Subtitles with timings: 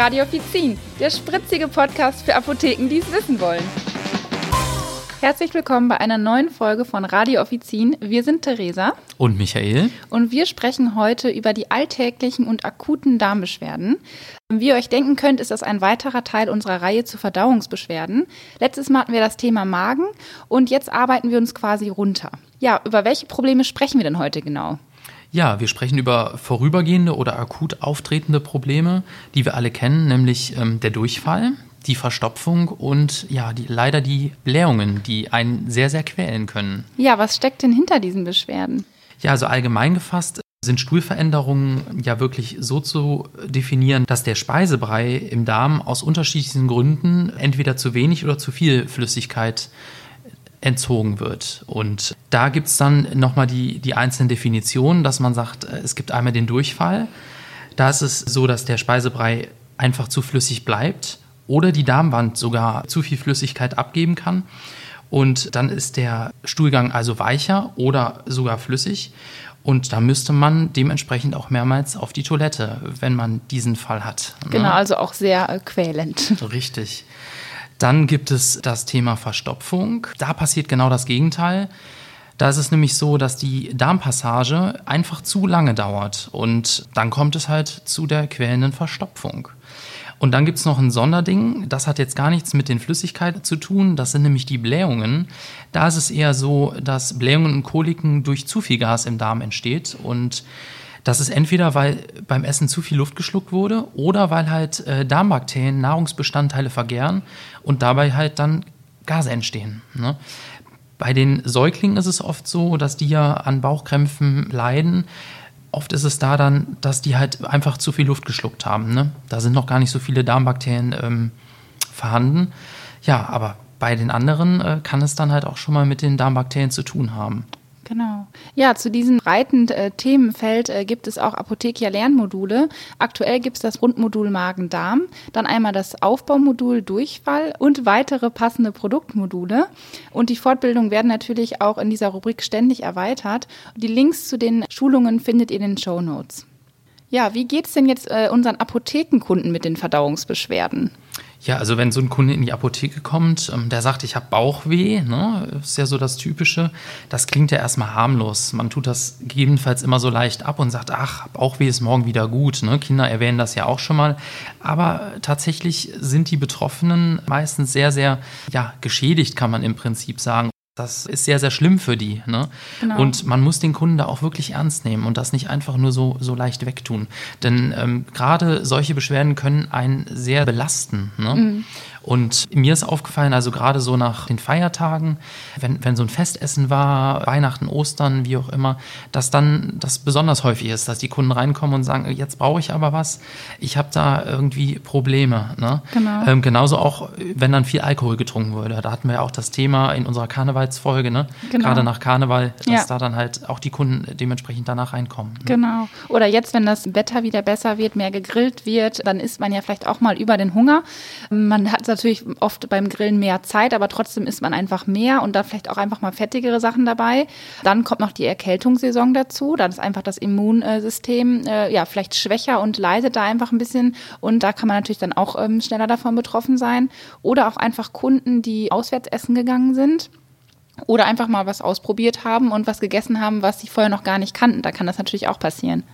[0.00, 3.62] Radio Offizin, der spritzige Podcast für Apotheken, die es wissen wollen.
[5.20, 7.98] Herzlich willkommen bei einer neuen Folge von Radio Offizin.
[8.00, 13.98] Wir sind Theresa und Michael und wir sprechen heute über die alltäglichen und akuten Darmbeschwerden.
[14.48, 18.26] Wie ihr euch denken könnt, ist das ein weiterer Teil unserer Reihe zu Verdauungsbeschwerden.
[18.58, 20.06] Letztes Mal hatten wir das Thema Magen
[20.48, 22.30] und jetzt arbeiten wir uns quasi runter.
[22.58, 24.78] Ja, über welche Probleme sprechen wir denn heute genau?
[25.32, 29.02] Ja, wir sprechen über vorübergehende oder akut auftretende Probleme,
[29.34, 31.52] die wir alle kennen, nämlich ähm, der Durchfall,
[31.86, 36.84] die Verstopfung und ja, die, leider die Blähungen, die einen sehr, sehr quälen können.
[36.96, 38.84] Ja, was steckt denn hinter diesen Beschwerden?
[39.20, 45.46] Ja, also allgemein gefasst sind Stuhlveränderungen ja wirklich so zu definieren, dass der Speisebrei im
[45.46, 49.70] Darm aus unterschiedlichen Gründen entweder zu wenig oder zu viel Flüssigkeit
[50.60, 51.64] entzogen wird.
[51.66, 55.94] Und da gibt es dann nochmal die, die einzelnen Definitionen, dass man sagt, äh, es
[55.94, 57.08] gibt einmal den Durchfall.
[57.76, 62.86] Da ist es so, dass der Speisebrei einfach zu flüssig bleibt oder die Darmwand sogar
[62.88, 64.44] zu viel Flüssigkeit abgeben kann.
[65.08, 69.12] Und dann ist der Stuhlgang also weicher oder sogar flüssig.
[69.62, 74.34] Und da müsste man dementsprechend auch mehrmals auf die Toilette, wenn man diesen Fall hat.
[74.44, 74.52] Ne?
[74.52, 76.34] Genau, also auch sehr äh, quälend.
[76.52, 77.04] Richtig.
[77.80, 80.06] Dann gibt es das Thema Verstopfung.
[80.18, 81.70] Da passiert genau das Gegenteil.
[82.36, 87.36] Da ist es nämlich so, dass die Darmpassage einfach zu lange dauert und dann kommt
[87.36, 89.48] es halt zu der quälenden Verstopfung.
[90.18, 93.44] Und dann gibt es noch ein Sonderding, das hat jetzt gar nichts mit den Flüssigkeiten
[93.44, 95.28] zu tun, das sind nämlich die Blähungen.
[95.72, 99.40] Da ist es eher so, dass Blähungen und Koliken durch zu viel Gas im Darm
[99.40, 100.44] entsteht und
[101.04, 105.06] das ist entweder, weil beim Essen zu viel Luft geschluckt wurde oder weil halt äh,
[105.06, 107.22] Darmbakterien Nahrungsbestandteile vergären
[107.62, 108.64] und dabei halt dann
[109.06, 109.82] Gase entstehen.
[109.94, 110.16] Ne?
[110.98, 115.04] Bei den Säuglingen ist es oft so, dass die ja an Bauchkrämpfen leiden.
[115.72, 118.92] Oft ist es da dann, dass die halt einfach zu viel Luft geschluckt haben.
[118.92, 119.10] Ne?
[119.28, 121.30] Da sind noch gar nicht so viele Darmbakterien ähm,
[121.92, 122.52] vorhanden.
[123.02, 126.18] Ja, aber bei den anderen äh, kann es dann halt auch schon mal mit den
[126.18, 127.46] Darmbakterien zu tun haben.
[127.90, 128.28] Genau.
[128.54, 132.68] Ja, zu diesem breiten äh, Themenfeld äh, gibt es auch Apothekia-Lernmodule.
[133.00, 139.66] Aktuell gibt es das Grundmodul Magen-Darm, dann einmal das Aufbaumodul Durchfall und weitere passende Produktmodule.
[140.12, 143.48] Und die Fortbildungen werden natürlich auch in dieser Rubrik ständig erweitert.
[143.74, 146.46] Die Links zu den Schulungen findet ihr in den Show Notes.
[147.08, 150.92] Ja, wie geht es denn jetzt äh, unseren Apothekenkunden mit den Verdauungsbeschwerden?
[151.42, 154.26] Ja, also wenn so ein Kunde in die Apotheke kommt, ähm, der sagt, ich habe
[154.28, 156.70] Bauchweh, ne, ist ja so das Typische,
[157.08, 158.52] das klingt ja erstmal harmlos.
[158.52, 162.28] Man tut das gegebenenfalls immer so leicht ab und sagt, ach, Bauchweh ist morgen wieder
[162.28, 162.62] gut.
[162.62, 162.78] Ne?
[162.78, 164.18] Kinder erwähnen das ja auch schon mal.
[164.62, 168.18] Aber tatsächlich sind die Betroffenen meistens sehr, sehr
[168.52, 170.50] ja, geschädigt, kann man im Prinzip sagen.
[170.80, 172.22] Das ist sehr, sehr schlimm für die.
[172.26, 172.48] Ne?
[172.80, 172.98] Genau.
[173.00, 175.92] Und man muss den Kunden da auch wirklich ernst nehmen und das nicht einfach nur
[175.92, 177.06] so, so leicht wegtun.
[177.42, 181.12] Denn ähm, gerade solche Beschwerden können einen sehr belasten.
[181.18, 181.34] Ne?
[181.34, 181.64] Mhm.
[182.10, 185.18] Und mir ist aufgefallen, also gerade so nach den Feiertagen,
[185.60, 188.78] wenn, wenn so ein Festessen war, Weihnachten, Ostern, wie auch immer,
[189.12, 192.72] dass dann das besonders häufig ist, dass die Kunden reinkommen und sagen, jetzt brauche ich
[192.72, 193.20] aber was,
[193.60, 195.54] ich habe da irgendwie Probleme.
[195.56, 195.82] Ne?
[195.92, 196.26] Genau.
[196.26, 198.80] Ähm, genauso auch, wenn dann viel Alkohol getrunken wurde.
[198.82, 201.28] Da hatten wir ja auch das Thema in unserer Karnevalsfolge, ne?
[201.52, 201.64] Genau.
[201.64, 202.84] gerade nach Karneval, dass ja.
[202.88, 205.34] da dann halt auch die Kunden dementsprechend danach reinkommen.
[205.34, 205.44] Ne?
[205.44, 205.88] Genau.
[206.08, 209.60] Oder jetzt, wenn das Wetter wieder besser wird, mehr gegrillt wird, dann isst man ja
[209.62, 210.82] vielleicht auch mal über den Hunger.
[211.30, 215.34] Man hat natürlich oft beim Grillen mehr Zeit, aber trotzdem isst man einfach mehr und
[215.34, 217.26] da vielleicht auch einfach mal fettigere Sachen dabei.
[217.62, 219.56] Dann kommt noch die Erkältungssaison dazu.
[219.56, 223.96] Dann ist einfach das Immunsystem äh, ja vielleicht schwächer und leidet da einfach ein bisschen
[224.20, 226.90] und da kann man natürlich dann auch ähm, schneller davon betroffen sein.
[227.22, 230.10] Oder auch einfach Kunden, die auswärts essen gegangen sind
[230.86, 234.18] oder einfach mal was ausprobiert haben und was gegessen haben, was sie vorher noch gar
[234.18, 234.62] nicht kannten.
[234.62, 235.84] Da kann das natürlich auch passieren.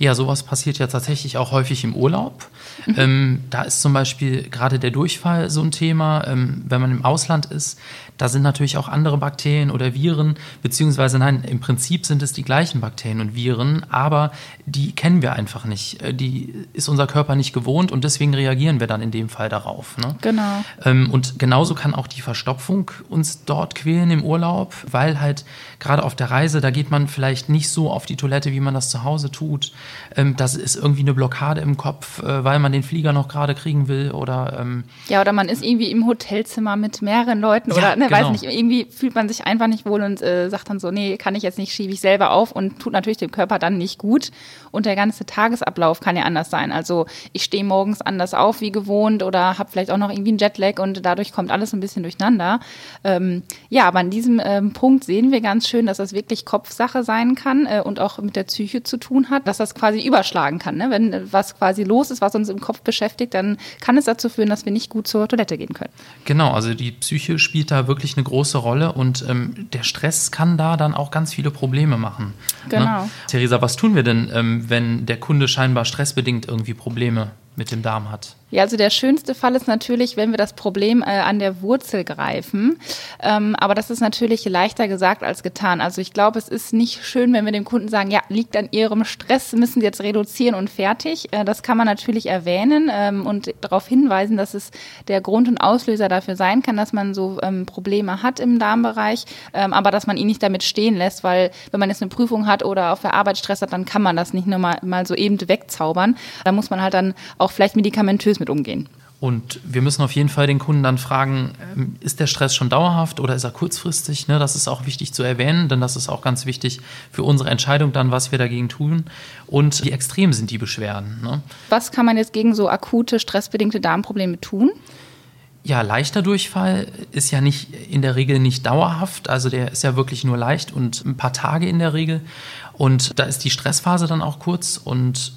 [0.00, 2.48] Ja, sowas passiert ja tatsächlich auch häufig im Urlaub.
[2.86, 2.94] Mhm.
[2.96, 6.26] Ähm, da ist zum Beispiel gerade der Durchfall so ein Thema.
[6.26, 7.78] Ähm, wenn man im Ausland ist,
[8.20, 12.42] da sind natürlich auch andere Bakterien oder Viren, beziehungsweise nein, im Prinzip sind es die
[12.42, 14.30] gleichen Bakterien und Viren, aber
[14.66, 16.02] die kennen wir einfach nicht.
[16.02, 19.48] Äh, die ist unser Körper nicht gewohnt und deswegen reagieren wir dann in dem Fall
[19.48, 19.96] darauf.
[19.96, 20.16] Ne?
[20.20, 20.64] Genau.
[20.84, 25.44] Ähm, und genauso kann auch die Verstopfung uns dort quälen im Urlaub, weil halt
[25.78, 28.74] gerade auf der Reise, da geht man vielleicht nicht so auf die Toilette, wie man
[28.74, 29.72] das zu Hause tut
[30.16, 33.54] ähm, das ist irgendwie eine Blockade im Kopf, äh, weil man den Flieger noch gerade
[33.54, 37.76] kriegen will oder ähm, ja oder man ist irgendwie im Hotelzimmer mit mehreren Leuten ja,
[37.76, 38.30] oder ne, genau.
[38.30, 41.16] weiß nicht irgendwie fühlt man sich einfach nicht wohl und äh, sagt dann so nee
[41.16, 43.98] kann ich jetzt nicht schiebe ich selber auf und tut natürlich dem Körper dann nicht
[43.98, 44.30] gut
[44.70, 48.72] und der ganze Tagesablauf kann ja anders sein also ich stehe morgens anders auf wie
[48.72, 52.02] gewohnt oder habe vielleicht auch noch irgendwie einen Jetlag und dadurch kommt alles ein bisschen
[52.02, 52.60] durcheinander
[53.04, 57.04] ähm, ja aber an diesem ähm, Punkt sehen wir ganz schön dass das wirklich Kopfsache
[57.04, 60.58] sein kann äh, und auch mit der Psyche zu tun hat dass das quasi überschlagen
[60.58, 60.76] kann.
[60.76, 60.90] Ne?
[60.90, 64.48] Wenn was quasi los ist, was uns im Kopf beschäftigt, dann kann es dazu führen,
[64.48, 65.92] dass wir nicht gut zur Toilette gehen können.
[66.24, 70.56] Genau, also die Psyche spielt da wirklich eine große Rolle und ähm, der Stress kann
[70.56, 72.34] da dann auch ganz viele Probleme machen.
[72.64, 72.70] Ne?
[72.70, 73.04] Genau.
[73.04, 73.10] Ne?
[73.28, 77.82] Theresa, was tun wir denn, ähm, wenn der Kunde scheinbar stressbedingt irgendwie Probleme mit dem
[77.82, 78.36] Darm hat?
[78.50, 82.02] Ja, also der schönste Fall ist natürlich, wenn wir das Problem äh, an der Wurzel
[82.04, 82.80] greifen.
[83.22, 85.80] Ähm, aber das ist natürlich leichter gesagt als getan.
[85.80, 88.68] Also ich glaube, es ist nicht schön, wenn wir dem Kunden sagen, ja, liegt an
[88.72, 91.32] Ihrem Stress, müssen Sie jetzt reduzieren und fertig.
[91.32, 94.72] Äh, das kann man natürlich erwähnen ähm, und darauf hinweisen, dass es
[95.06, 99.26] der Grund und Auslöser dafür sein kann, dass man so ähm, Probleme hat im Darmbereich,
[99.54, 102.46] ähm, aber dass man ihn nicht damit stehen lässt, weil wenn man jetzt eine Prüfung
[102.46, 105.06] hat oder auf der Arbeit Stress hat, dann kann man das nicht nur mal, mal
[105.06, 106.16] so eben wegzaubern.
[106.44, 108.88] Da muss man halt dann auch vielleicht medikamentös mit umgehen.
[109.20, 112.70] Und wir müssen auf jeden Fall den Kunden dann fragen, ähm, ist der Stress schon
[112.70, 114.28] dauerhaft oder ist er kurzfristig?
[114.28, 116.80] Ne, das ist auch wichtig zu erwähnen, denn das ist auch ganz wichtig
[117.12, 119.04] für unsere Entscheidung dann, was wir dagegen tun.
[119.46, 121.20] Und wie extrem sind die Beschwerden?
[121.22, 121.42] Ne?
[121.68, 124.70] Was kann man jetzt gegen so akute, stressbedingte Darmprobleme tun?
[125.62, 129.94] Ja, leichter Durchfall ist ja nicht in der Regel nicht dauerhaft, also der ist ja
[129.94, 132.22] wirklich nur leicht und ein paar Tage in der Regel.
[132.72, 135.34] Und da ist die Stressphase dann auch kurz und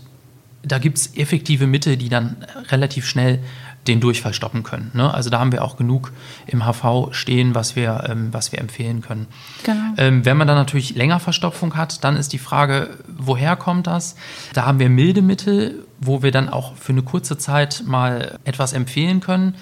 [0.63, 2.37] da gibt es effektive Mittel, die dann
[2.71, 3.39] relativ schnell
[3.87, 4.91] den Durchfall stoppen können.
[4.93, 5.13] Ne?
[5.13, 6.13] Also da haben wir auch genug
[6.47, 9.27] im HV stehen, was wir, ähm, was wir empfehlen können.
[9.63, 9.93] Genau.
[9.97, 14.15] Ähm, wenn man dann natürlich länger Verstopfung hat, dann ist die Frage, woher kommt das?
[14.53, 18.71] Da haben wir milde Mittel, wo wir dann auch für eine kurze Zeit mal etwas
[18.73, 19.55] empfehlen können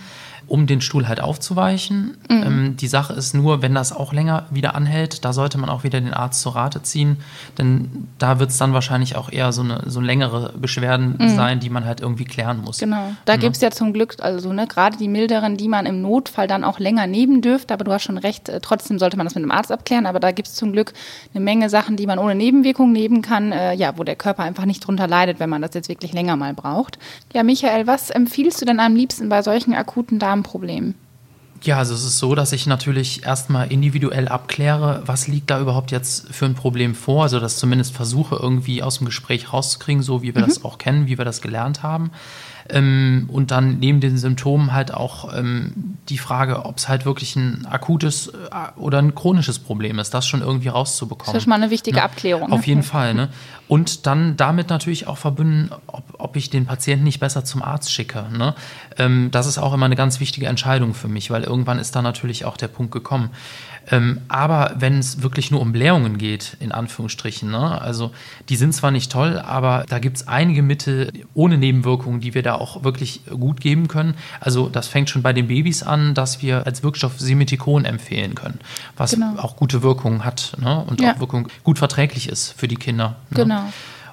[0.52, 2.18] um den Stuhl halt aufzuweichen.
[2.30, 2.44] Mhm.
[2.44, 5.86] Ähm, die Sache ist nur, wenn das auch länger wieder anhält, da sollte man auch
[5.86, 7.18] wieder den Arzt zur Rate ziehen,
[7.58, 11.30] denn da wird es dann wahrscheinlich auch eher so, eine, so längere Beschwerden mhm.
[11.30, 12.80] sein, die man halt irgendwie klären muss.
[12.80, 13.14] Genau.
[13.24, 13.40] Da ja.
[13.40, 16.66] gibt es ja zum Glück, also ne, gerade die milderen, die man im Notfall dann
[16.66, 19.46] auch länger nehmen dürfte, aber du hast schon recht, äh, trotzdem sollte man das mit
[19.46, 20.92] dem Arzt abklären, aber da gibt es zum Glück
[21.34, 24.66] eine Menge Sachen, die man ohne Nebenwirkungen nehmen kann, äh, ja, wo der Körper einfach
[24.66, 27.00] nicht drunter leidet, wenn man das jetzt wirklich länger mal braucht.
[27.34, 30.96] Ja, Michael, was empfiehlst du denn am liebsten bei solchen akuten Darm Problem?
[31.64, 35.92] Ja, also es ist so, dass ich natürlich erstmal individuell abkläre, was liegt da überhaupt
[35.92, 37.24] jetzt für ein Problem vor.
[37.24, 40.48] Also das zumindest versuche irgendwie aus dem Gespräch rauszukriegen, so wie wir mhm.
[40.48, 42.10] das auch kennen, wie wir das gelernt haben.
[42.70, 47.36] Ähm, und dann neben den Symptomen halt auch ähm, die Frage, ob es halt wirklich
[47.36, 51.34] ein akutes äh, oder ein chronisches Problem ist, das schon irgendwie rauszubekommen.
[51.34, 52.04] Das ist schon mal eine wichtige ne?
[52.04, 52.50] Abklärung.
[52.50, 52.56] Ne?
[52.56, 53.14] Auf jeden Fall.
[53.14, 53.30] Ne?
[53.68, 57.92] Und dann damit natürlich auch verbunden, ob, ob ich den Patienten nicht besser zum Arzt
[57.92, 58.26] schicke.
[58.38, 58.54] Ne?
[58.98, 62.02] Ähm, das ist auch immer eine ganz wichtige Entscheidung für mich, weil irgendwann ist da
[62.02, 63.30] natürlich auch der Punkt gekommen.
[63.90, 67.82] Ähm, aber wenn es wirklich nur um Blähungen geht, in Anführungsstrichen, ne?
[67.82, 68.12] also
[68.50, 72.44] die sind zwar nicht toll, aber da gibt es einige Mittel ohne Nebenwirkungen, die wir
[72.44, 74.16] da auch wirklich gut geben können.
[74.40, 78.60] Also das fängt schon bei den Babys an, dass wir als Wirkstoff Simethikon empfehlen können,
[78.98, 79.38] was genau.
[79.38, 80.84] auch gute Wirkungen hat ne?
[80.88, 81.14] und ja.
[81.14, 83.16] auch Wirkung gut verträglich ist für die Kinder.
[83.32, 83.44] Ne?
[83.44, 83.64] Genau.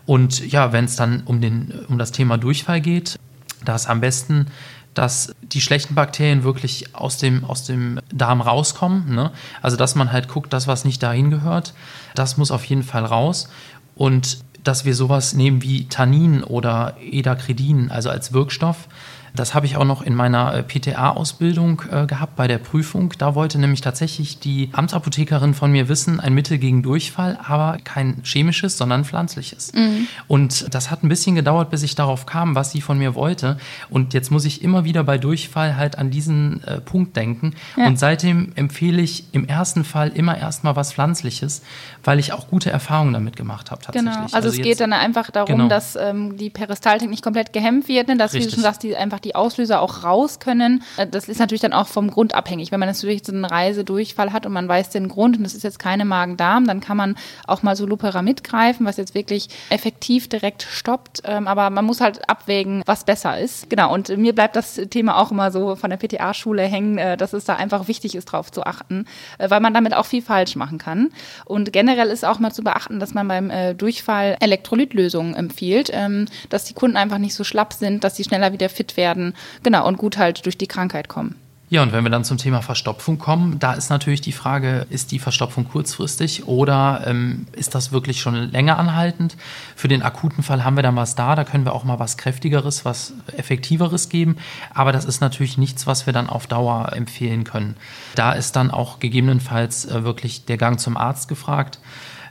[0.07, 3.19] Und ja, wenn es dann um, den, um das Thema Durchfall geht,
[3.65, 4.47] da ist am besten
[4.95, 9.15] dass die schlechten Bakterien wirklich aus dem, aus dem Darm rauskommen.
[9.15, 9.31] Ne?
[9.63, 11.75] Also dass man halt guckt, das, was nicht dahin gehört,
[12.15, 13.49] das muss auf jeden Fall raus.
[13.95, 18.89] Und dass wir sowas nehmen wie Tannin oder Edakridin, also als Wirkstoff,
[19.35, 23.15] das habe ich auch noch in meiner äh, PTA-Ausbildung äh, gehabt bei der Prüfung.
[23.19, 28.23] Da wollte nämlich tatsächlich die Amtsapothekerin von mir wissen, ein Mittel gegen Durchfall, aber kein
[28.25, 29.73] chemisches, sondern pflanzliches.
[29.73, 30.09] Mhm.
[30.27, 33.59] Und das hat ein bisschen gedauert, bis ich darauf kam, was sie von mir wollte.
[33.91, 37.55] Und jetzt muss ich immer wieder bei Durchfall halt an diesen äh, Punkt denken.
[37.77, 37.87] Ja.
[37.87, 41.63] Und seitdem empfehle ich im ersten Fall immer erstmal was Pflanzliches,
[42.05, 44.13] weil ich auch gute Erfahrungen damit gemacht habe tatsächlich.
[44.13, 44.25] Genau.
[44.25, 45.69] Also, also es geht dann einfach darum, genau.
[45.69, 48.17] dass ähm, die Peristaltik nicht komplett gehemmt wird, ne?
[48.17, 48.47] dass, Richtig.
[48.47, 50.83] wie du schon sagst, die einfach einfach die Auslöser auch raus können.
[50.97, 52.73] Äh, das ist natürlich dann auch vom Grund abhängig.
[52.73, 55.65] Wenn man natürlich so einen Reisedurchfall hat und man weiß den Grund und das ist
[55.65, 60.29] jetzt keine Magen-Darm, dann kann man auch mal so Loperamid greifen, was jetzt wirklich effektiv
[60.29, 61.23] direkt stoppt.
[61.25, 63.69] Ähm, aber man muss halt abwägen, was besser ist.
[63.71, 63.93] Genau.
[63.93, 67.45] Und mir bleibt das Thema auch immer so von der PTA-Schule hängen, äh, dass es
[67.45, 69.07] da einfach wichtig ist, drauf zu achten,
[69.39, 71.11] äh, weil man damit auch viel falsch machen kann.
[71.45, 76.65] Und generell ist auch mal zu beachten, dass man beim Durchfall Elektrolytlösungen empfiehlt, ähm, dass
[76.65, 79.87] die Kunden einfach nicht so schlapp sind, dass sie schneller wieder fit werden werden, genau,
[79.89, 81.35] und gut halt durch die Krankheit kommen.
[81.71, 85.13] Ja, und wenn wir dann zum Thema Verstopfung kommen, da ist natürlich die Frage, ist
[85.13, 89.37] die Verstopfung kurzfristig oder ähm, ist das wirklich schon länger anhaltend?
[89.77, 92.17] Für den akuten Fall haben wir dann was da, da können wir auch mal was
[92.17, 94.39] Kräftigeres, was Effektiveres geben,
[94.73, 97.77] aber das ist natürlich nichts, was wir dann auf Dauer empfehlen können.
[98.15, 101.81] Da ist dann auch gegebenenfalls äh, wirklich der Gang zum Arzt gefragt.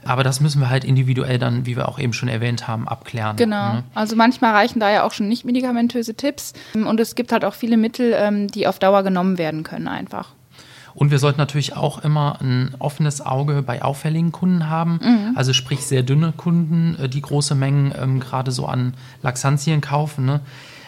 [0.04, 3.36] Aber das müssen wir halt individuell dann, wie wir auch eben schon erwähnt haben, abklären.
[3.36, 3.74] Genau.
[3.74, 3.84] Ne?
[3.94, 6.52] Also manchmal reichen da ja auch schon nicht medikamentöse Tipps.
[6.74, 10.30] Und es gibt halt auch viele Mittel, ähm, die auf Dauer genommen werden können einfach.
[10.94, 14.98] Und wir sollten natürlich auch immer ein offenes Auge bei auffälligen Kunden haben.
[15.00, 15.36] Mhm.
[15.36, 20.26] Also sprich sehr dünne Kunden, äh, die große Mengen ähm, gerade so an Laxantien kaufen.
[20.26, 20.40] Ne?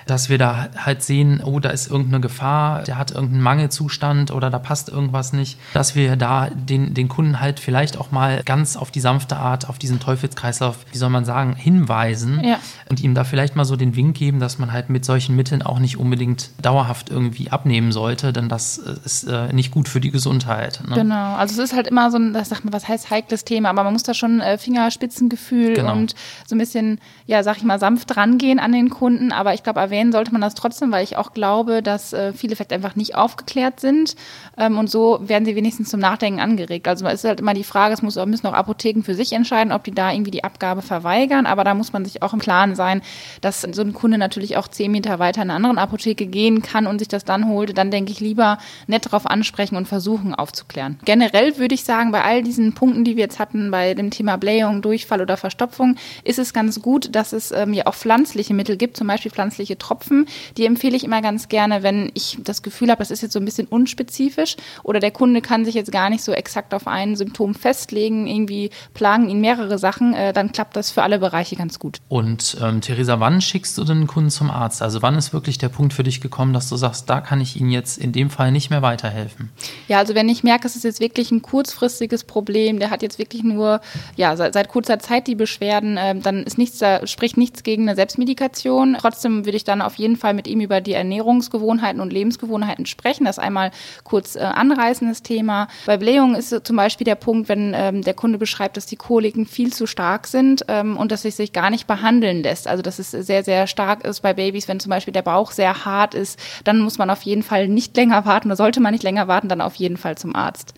[0.07, 4.51] Dass wir da halt sehen, oh, da ist irgendeine Gefahr, der hat irgendeinen Mangelzustand oder
[4.51, 8.77] da passt irgendwas nicht, dass wir da den, den Kunden halt vielleicht auch mal ganz
[8.77, 12.59] auf die sanfte Art, auf diesen Teufelskreislauf, wie soll man sagen, hinweisen ja.
[12.89, 15.63] und ihm da vielleicht mal so den Wink geben, dass man halt mit solchen Mitteln
[15.63, 20.01] auch nicht unbedingt dauerhaft irgendwie abnehmen sollte, denn das äh, ist äh, nicht gut für
[20.01, 20.81] die Gesundheit.
[20.89, 20.95] Ne?
[20.95, 23.71] Genau, also es ist halt immer so ein, das sagt man, was heißt heikles Thema,
[23.71, 25.93] aber man muss da schon äh, Fingerspitzengefühl genau.
[25.93, 26.15] und
[26.47, 29.81] so ein bisschen, ja, sag ich mal, sanft rangehen an den Kunden, aber ich glaube,
[29.91, 33.15] erwähnen sollte man das trotzdem, weil ich auch glaube, dass äh, viele vielleicht einfach nicht
[33.15, 34.15] aufgeklärt sind
[34.57, 36.87] ähm, und so werden sie wenigstens zum Nachdenken angeregt.
[36.87, 39.73] Also es ist halt immer die Frage, es muss, müssen auch Apotheken für sich entscheiden,
[39.73, 42.75] ob die da irgendwie die Abgabe verweigern, aber da muss man sich auch im Klaren
[42.75, 43.03] sein,
[43.41, 46.87] dass so ein Kunde natürlich auch zehn Meter weiter in eine andere Apotheke gehen kann
[46.87, 47.77] und sich das dann holt.
[47.77, 50.99] Dann denke ich lieber nett darauf ansprechen und versuchen aufzuklären.
[51.05, 54.37] Generell würde ich sagen, bei all diesen Punkten, die wir jetzt hatten, bei dem Thema
[54.37, 58.77] Blähung, Durchfall oder Verstopfung, ist es ganz gut, dass es ähm, ja auch pflanzliche Mittel
[58.77, 60.27] gibt, zum Beispiel pflanzliche Tropfen.
[60.57, 63.41] Die empfehle ich immer ganz gerne, wenn ich das Gefühl habe, das ist jetzt so
[63.41, 67.17] ein bisschen unspezifisch oder der Kunde kann sich jetzt gar nicht so exakt auf ein
[67.17, 71.79] Symptom festlegen, irgendwie plagen ihn mehrere Sachen, äh, dann klappt das für alle Bereiche ganz
[71.79, 71.99] gut.
[72.09, 74.83] Und ähm, Theresa, wann schickst du den Kunden zum Arzt?
[74.83, 77.61] Also wann ist wirklich der Punkt für dich gekommen, dass du sagst, da kann ich
[77.61, 79.51] Ihnen jetzt in dem Fall nicht mehr weiterhelfen?
[79.89, 83.19] Ja, also wenn ich merke, es ist jetzt wirklich ein kurzfristiges Problem, der hat jetzt
[83.19, 83.81] wirklich nur
[84.17, 87.83] ja, seit, seit kurzer Zeit die Beschwerden, äh, dann ist nichts, da spricht nichts gegen
[87.83, 88.97] eine Selbstmedikation.
[88.99, 93.25] Trotzdem würde ich dann auf jeden Fall mit ihm über die Ernährungsgewohnheiten und Lebensgewohnheiten sprechen.
[93.25, 93.71] Das einmal
[94.05, 95.69] kurz äh, anreißendes Thema.
[95.87, 99.47] Bei Blähungen ist zum Beispiel der Punkt, wenn ähm, der Kunde beschreibt, dass die Koliken
[99.47, 102.69] viel zu stark sind ähm, und dass es sich gar nicht behandeln lässt.
[102.69, 105.85] Also dass es sehr, sehr stark ist bei Babys, wenn zum Beispiel der Bauch sehr
[105.85, 109.05] hart ist, dann muss man auf jeden Fall nicht länger warten oder sollte man nicht
[109.05, 110.75] länger warten, dann auf jeden Fall zum Arzt.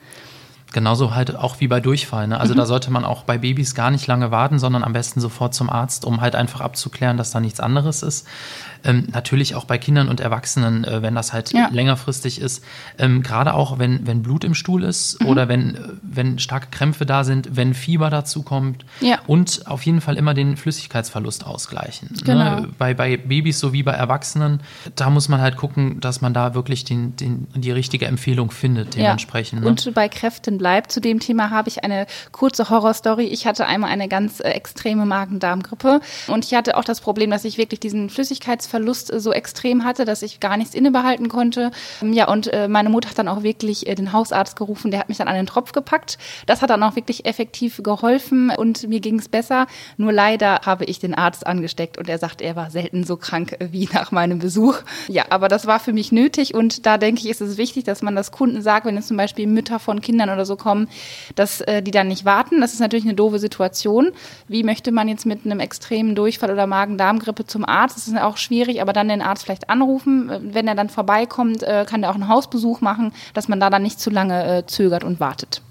[0.73, 2.27] Genauso halt auch wie bei Durchfall.
[2.29, 2.41] Ne?
[2.41, 2.59] Also mhm.
[2.59, 5.69] da sollte man auch bei Babys gar nicht lange warten, sondern am besten sofort zum
[5.69, 8.27] Arzt, um halt einfach abzuklären, dass da nichts anderes ist.
[8.85, 11.69] Ähm, natürlich auch bei Kindern und Erwachsenen, äh, wenn das halt ja.
[11.71, 12.65] längerfristig ist.
[12.99, 15.29] Ähm, Gerade auch, wenn, wenn Blut im Stuhl ist mhm.
[15.29, 18.85] oder wenn, wenn starke Krämpfe da sind, wenn Fieber dazu kommt.
[19.01, 19.21] Ja.
[19.27, 22.09] Und auf jeden Fall immer den Flüssigkeitsverlust ausgleichen.
[22.13, 22.19] Ne?
[22.25, 22.61] Genau.
[22.61, 22.69] Ne?
[22.79, 24.61] Bei, bei Babys sowie bei Erwachsenen,
[24.97, 28.97] da muss man halt gucken, dass man da wirklich den, den, die richtige Empfehlung findet,
[28.97, 29.61] dementsprechend.
[29.61, 29.65] Ja.
[29.65, 29.71] Ne?
[29.71, 30.93] Und bei Kräften bleibt.
[30.93, 33.27] Zu dem Thema habe ich eine kurze Horrorstory.
[33.27, 37.45] Ich hatte einmal eine ganz äh, extreme Magen-Darm-Grippe und ich hatte auch das Problem, dass
[37.45, 41.71] ich wirklich diesen Flüssigkeitsverlust Verlust so extrem hatte, dass ich gar nichts innebehalten konnte.
[42.01, 45.11] Ja, und äh, meine Mutter hat dann auch wirklich äh, den Hausarzt gerufen, der hat
[45.11, 46.17] mich dann an den Tropf gepackt.
[46.47, 49.67] Das hat dann auch wirklich effektiv geholfen und mir ging es besser.
[49.99, 53.57] Nur leider habe ich den Arzt angesteckt und er sagt, er war selten so krank
[53.59, 54.79] äh, wie nach meinem Besuch.
[55.09, 58.01] Ja, aber das war für mich nötig und da denke ich, ist es wichtig, dass
[58.01, 60.89] man das Kunden sagt, wenn es zum Beispiel Mütter von Kindern oder so kommen,
[61.35, 62.63] dass äh, die dann nicht warten.
[62.63, 64.13] Das ist natürlich eine doofe Situation.
[64.49, 67.99] Wie möchte man jetzt mit einem extremen Durchfall oder Magen-Darm-Grippe zum Arzt?
[67.99, 70.31] Das ist auch schwierig schwierig, aber dann den Arzt vielleicht anrufen.
[70.53, 73.83] Wenn er dann vorbeikommt, äh, kann er auch einen Hausbesuch machen, dass man da dann
[73.83, 75.63] nicht zu lange äh, zögert und wartet.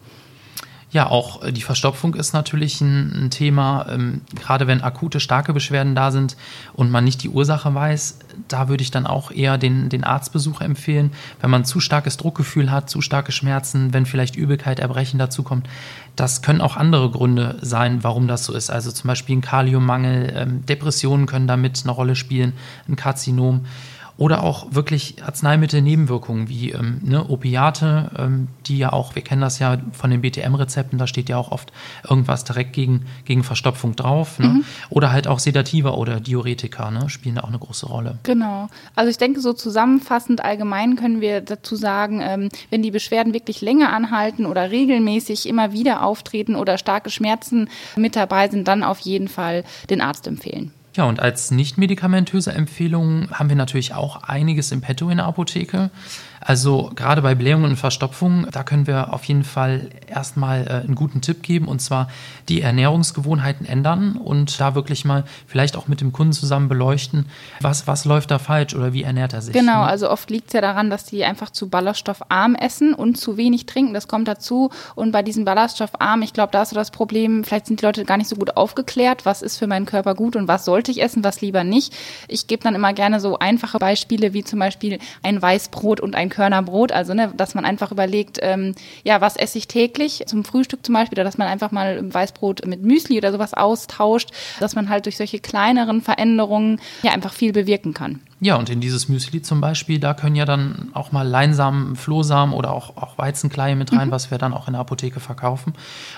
[0.92, 3.88] Ja, auch äh, die Verstopfung ist natürlich ein, ein Thema.
[3.90, 6.36] Ähm, gerade wenn akute, starke Beschwerden da sind
[6.74, 8.20] und man nicht die Ursache weiß,
[8.50, 11.14] da würde ich dann auch eher den, den Arztbesuch empfehlen.
[11.40, 15.68] Wenn man zu starkes Druckgefühl hat, zu starke Schmerzen, wenn vielleicht Übelkeit, Erbrechen dazu kommt,
[16.18, 18.70] das können auch andere Gründe sein, warum das so ist.
[18.70, 22.52] Also zum Beispiel ein Kaliummangel, ähm, Depressionen können damit eine Rolle spielen,
[22.90, 23.66] ein Karzinom.
[24.22, 29.58] Oder auch wirklich Arzneimittelnebenwirkungen wie ähm, ne, Opiate, ähm, die ja auch, wir kennen das
[29.58, 31.74] ja von den BTM-Rezepten, da steht ja auch oft
[32.08, 34.38] irgendwas direkt gegen, gegen Verstopfung drauf.
[34.38, 34.48] Ne?
[34.50, 34.66] Mhm.
[34.92, 38.20] Oder halt auch Sedativa oder Diuretika ne, spielen da auch eine große Rolle.
[38.22, 38.68] Genau.
[38.94, 43.62] Also ich denke, so zusammenfassend allgemein können wir dazu sagen, ähm, wenn die Beschwerden wirklich
[43.62, 49.00] länger anhalten oder regelmäßig immer wieder auftreten oder starke Schmerzen mit dabei sind, dann auf
[49.00, 50.72] jeden Fall den Arzt empfehlen.
[50.96, 55.26] Ja, und als nicht medikamentöse Empfehlung haben wir natürlich auch einiges im Petto in der
[55.26, 55.90] Apotheke.
[56.44, 60.96] Also gerade bei Blähungen und Verstopfung, da können wir auf jeden Fall erstmal äh, einen
[60.96, 62.10] guten Tipp geben und zwar
[62.50, 67.28] die Ernährungsgewohnheiten ändern und da wirklich mal vielleicht auch mit dem Kunden zusammen beleuchten,
[67.62, 69.54] was, was läuft da falsch oder wie ernährt er sich.
[69.54, 69.88] Genau, ne?
[69.88, 73.68] also oft liegt es ja daran, dass die einfach zu ballaststoffarm essen und zu wenig
[73.68, 73.94] trinken.
[73.94, 74.72] Das kommt dazu.
[74.96, 78.04] Und bei diesen ballaststoffarm, ich glaube, da ist so das Problem, vielleicht sind die Leute
[78.04, 81.04] gar nicht so gut aufgeklärt, was ist für meinen Körper gut und was sollte ich
[81.04, 81.94] essen, was lieber nicht.
[82.28, 86.31] Ich gebe dann immer gerne so einfache Beispiele wie zum Beispiel ein Weißbrot und ein
[86.32, 88.74] Körner Brot, also ne, dass man einfach überlegt, ähm,
[89.04, 92.66] ja, was esse ich täglich zum Frühstück zum Beispiel, oder dass man einfach mal Weißbrot
[92.66, 97.54] mit Müsli oder sowas austauscht, dass man halt durch solche kleineren Veränderungen ja einfach viel
[97.54, 98.22] bewirken kann.
[98.44, 102.56] Ja, und in dieses Müsli zum Beispiel, da können ja dann auch mal Leinsamen, Flohsamen
[102.56, 104.12] oder auch, auch Weizenkleie mit rein, mhm.
[104.12, 105.74] was wir dann auch in der Apotheke verkaufen.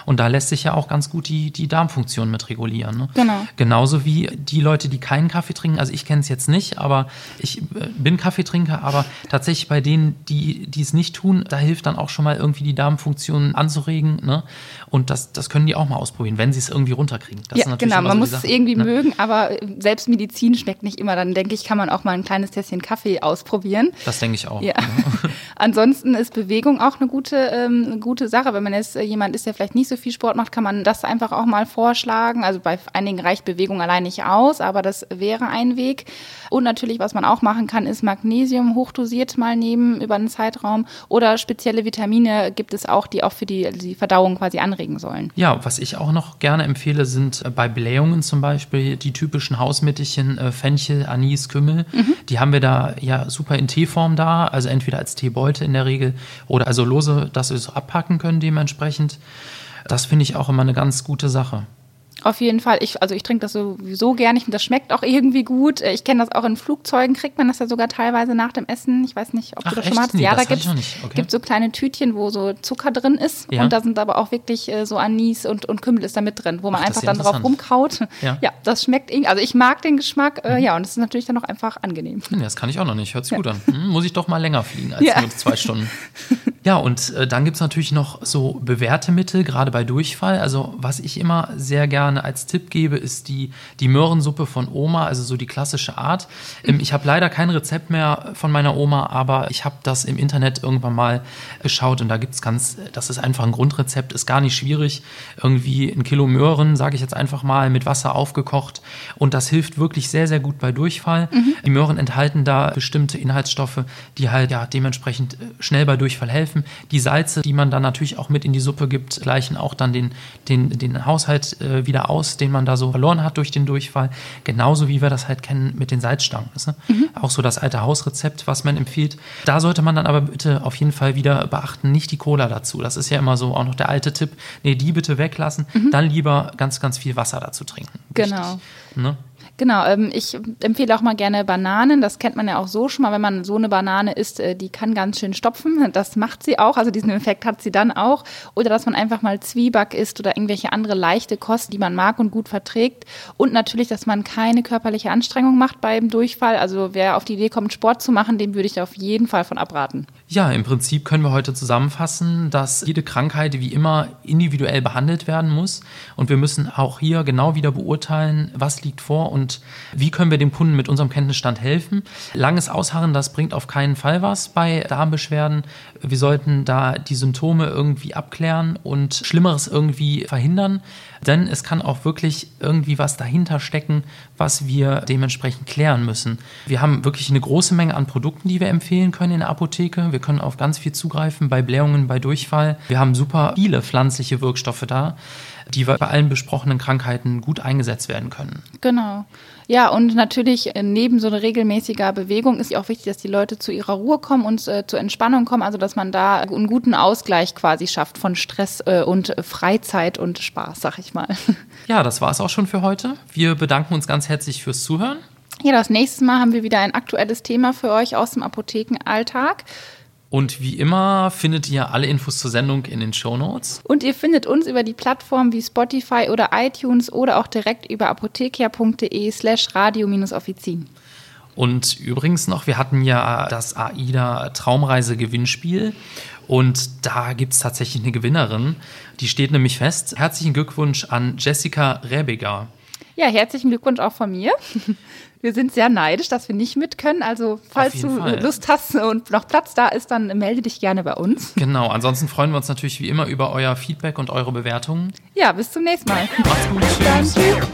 [0.05, 2.97] Und da lässt sich ja auch ganz gut die, die Darmfunktion mit regulieren.
[2.97, 3.09] Ne?
[3.13, 3.45] Genau.
[3.57, 5.79] Genauso wie die Leute, die keinen Kaffee trinken.
[5.79, 7.07] Also ich kenne es jetzt nicht, aber
[7.39, 11.87] ich äh, bin Kaffeetrinker, aber tatsächlich bei denen, die, die es nicht tun, da hilft
[11.87, 14.21] dann auch schon mal irgendwie die Darmfunktion anzuregen.
[14.23, 14.43] Ne?
[14.89, 17.43] Und das, das können die auch mal ausprobieren, wenn sie es irgendwie runterkriegen.
[17.49, 18.85] Das ja, genau, man so muss es irgendwie ne?
[18.85, 19.49] mögen, aber
[19.79, 21.17] selbst Medizin schmeckt nicht immer.
[21.17, 23.91] Dann denke ich, kann man auch mal ein kleines Tässchen Kaffee ausprobieren.
[24.05, 24.61] Das denke ich auch.
[24.61, 24.73] Ja.
[25.55, 28.53] Ansonsten ist Bewegung auch eine gute, ähm, eine gute Sache.
[28.53, 30.83] Wenn man jetzt äh, jemand ist, der vielleicht nicht so viel Sport macht, kann man
[30.83, 32.43] das einfach auch mal vorschlagen.
[32.43, 36.05] Also bei einigen reicht Bewegung allein nicht aus, aber das wäre ein Weg.
[36.49, 40.85] Und natürlich, was man auch machen kann, ist Magnesium hochdosiert mal nehmen über einen Zeitraum
[41.09, 45.31] oder spezielle Vitamine gibt es auch, die auch für die, die Verdauung quasi anregen sollen.
[45.35, 49.59] Ja, was ich auch noch gerne empfehle, sind äh, bei Blähungen zum Beispiel die typischen
[49.59, 51.85] Hausmittelchen äh, Fenchel, Anis, Kümmel.
[51.91, 52.13] Mhm.
[52.29, 55.15] Die haben wir da ja super in Teeform da, also entweder als
[55.53, 56.13] Teebeute in der Regel
[56.47, 59.19] oder also lose, dass wir es abpacken können dementsprechend.
[59.87, 61.65] Das finde ich auch immer eine ganz gute Sache.
[62.23, 62.77] Auf jeden Fall.
[62.81, 64.39] Ich, also ich trinke das sowieso gerne.
[64.39, 65.81] Ich, das schmeckt auch irgendwie gut.
[65.81, 69.03] Ich kenne das auch in Flugzeugen, kriegt man das ja sogar teilweise nach dem Essen.
[69.03, 70.13] Ich weiß nicht, ob Ach, du das schon mal hast.
[70.13, 70.67] Nee, ja, da gibt es
[71.03, 71.25] okay.
[71.27, 73.51] so kleine Tütchen, wo so Zucker drin ist.
[73.51, 73.63] Ja.
[73.63, 76.43] Und da sind aber auch wirklich äh, so Anis und, und Kümmel ist da mit
[76.43, 77.99] drin, wo man Ach, einfach dann drauf rumkaut.
[78.21, 78.37] Ja.
[78.41, 79.27] ja, das schmeckt irgendwie.
[79.27, 80.41] Also ich mag den Geschmack.
[80.43, 80.63] Äh, mhm.
[80.63, 82.21] ja, und es ist natürlich dann auch einfach angenehm.
[82.29, 83.13] Nee, das kann ich auch noch nicht.
[83.13, 83.37] Hört sich ja.
[83.37, 83.61] gut an.
[83.65, 85.89] Hm, muss ich doch mal länger fliegen als nur zwei Stunden.
[86.65, 90.39] Ja, und äh, dann gibt es natürlich noch so bewährte Mittel, gerade bei Durchfall.
[90.39, 95.05] Also was ich immer sehr gerne als Tipp gebe, ist die, die Möhrensuppe von Oma,
[95.05, 96.27] also so die klassische Art.
[96.63, 100.17] Ähm, ich habe leider kein Rezept mehr von meiner Oma, aber ich habe das im
[100.17, 101.21] Internet irgendwann mal
[101.61, 105.01] geschaut und da gibt es ganz, das ist einfach ein Grundrezept, ist gar nicht schwierig.
[105.41, 108.81] Irgendwie ein Kilo Möhren, sage ich jetzt einfach mal, mit Wasser aufgekocht
[109.15, 111.29] und das hilft wirklich sehr, sehr gut bei Durchfall.
[111.31, 111.55] Mhm.
[111.65, 113.83] Die Möhren enthalten da bestimmte Inhaltsstoffe,
[114.17, 116.63] die halt ja dementsprechend äh, schnell bei Durchfall helfen helfen.
[116.91, 119.93] Die Salze, die man dann natürlich auch mit in die Suppe gibt, gleichen auch dann
[119.93, 120.11] den,
[120.49, 124.09] den, den Haushalt äh, wieder aus, den man da so verloren hat durch den Durchfall.
[124.43, 126.49] Genauso wie wir das halt kennen mit den Salzstangen.
[126.65, 126.75] Ne?
[126.87, 127.09] Mhm.
[127.19, 129.17] Auch so das alte Hausrezept, was man empfiehlt.
[129.45, 132.81] Da sollte man dann aber bitte auf jeden Fall wieder beachten, nicht die Cola dazu.
[132.81, 134.31] Das ist ja immer so auch noch der alte Tipp.
[134.63, 135.65] Nee, die bitte weglassen.
[135.73, 135.91] Mhm.
[135.91, 137.99] Dann lieber ganz, ganz viel Wasser dazu trinken.
[138.13, 138.59] Genau.
[138.95, 139.17] ne?
[139.57, 142.01] Genau, ähm, ich empfehle auch mal gerne Bananen.
[142.01, 144.55] Das kennt man ja auch so schon mal, wenn man so eine Banane isst, äh,
[144.55, 145.91] die kann ganz schön stopfen.
[145.93, 148.23] Das macht sie auch, also diesen Effekt hat sie dann auch.
[148.55, 152.17] Oder dass man einfach mal Zwieback isst oder irgendwelche andere leichte Kost, die man mag
[152.17, 153.05] und gut verträgt.
[153.37, 156.55] Und natürlich, dass man keine körperliche Anstrengung macht beim Durchfall.
[156.55, 159.43] Also wer auf die Idee kommt, Sport zu machen, dem würde ich auf jeden Fall
[159.43, 160.07] von abraten.
[160.33, 165.51] Ja, im Prinzip können wir heute zusammenfassen, dass jede Krankheit wie immer individuell behandelt werden
[165.51, 165.81] muss.
[166.15, 169.61] Und wir müssen auch hier genau wieder beurteilen, was liegt vor und
[169.93, 172.01] wie können wir dem Kunden mit unserem Kenntnisstand helfen.
[172.33, 175.65] Langes Ausharren, das bringt auf keinen Fall was bei Darmbeschwerden.
[176.01, 180.81] Wir sollten da die Symptome irgendwie abklären und Schlimmeres irgendwie verhindern,
[181.27, 184.03] denn es kann auch wirklich irgendwie was dahinter stecken,
[184.35, 186.39] was wir dementsprechend klären müssen.
[186.65, 190.11] Wir haben wirklich eine große Menge an Produkten, die wir empfehlen können in der Apotheke.
[190.11, 192.77] Wir können auf ganz viel zugreifen bei Blähungen, bei Durchfall.
[192.87, 195.15] Wir haben super viele pflanzliche Wirkstoffe da
[195.73, 198.63] die bei allen besprochenen Krankheiten gut eingesetzt werden können.
[198.81, 199.25] Genau.
[199.67, 203.29] Ja, und natürlich äh, neben so einer regelmäßiger Bewegung ist ja auch wichtig, dass die
[203.29, 206.67] Leute zu ihrer Ruhe kommen und äh, zur Entspannung kommen, also dass man da einen
[206.67, 211.27] guten Ausgleich quasi schafft von Stress äh, und Freizeit und Spaß, sag ich mal.
[211.85, 213.15] Ja, das war es auch schon für heute.
[213.33, 215.17] Wir bedanken uns ganz herzlich fürs Zuhören.
[215.63, 219.65] Ja, das nächste Mal haben wir wieder ein aktuelles Thema für euch aus dem Apothekenalltag.
[220.33, 223.81] Und wie immer findet ihr alle Infos zur Sendung in den Show Notes.
[223.83, 228.09] Und ihr findet uns über die Plattformen wie Spotify oder iTunes oder auch direkt über
[228.09, 230.87] apothekia.de slash radio-offizin.
[231.53, 235.93] Und übrigens noch, wir hatten ja das AIDA Traumreise Gewinnspiel
[236.47, 238.75] und da gibt es tatsächlich eine Gewinnerin.
[239.19, 240.15] Die steht nämlich fest.
[240.17, 242.69] Herzlichen Glückwunsch an Jessica Rebiger.
[243.15, 244.51] Ja, herzlichen Glückwunsch auch von mir.
[245.41, 247.21] Wir sind sehr neidisch, dass wir nicht mit können.
[247.21, 248.41] Also, falls du Fall.
[248.41, 251.53] Lust hast und noch Platz da ist, dann melde dich gerne bei uns.
[251.55, 251.89] Genau.
[251.89, 255.11] Ansonsten freuen wir uns natürlich wie immer über euer Feedback und eure Bewertungen.
[255.35, 256.29] Ja, bis zum nächsten Mal.
[256.45, 256.81] Macht's gut.
[256.81, 256.99] Tschüss.
[257.03, 257.67] Dann, tschüss.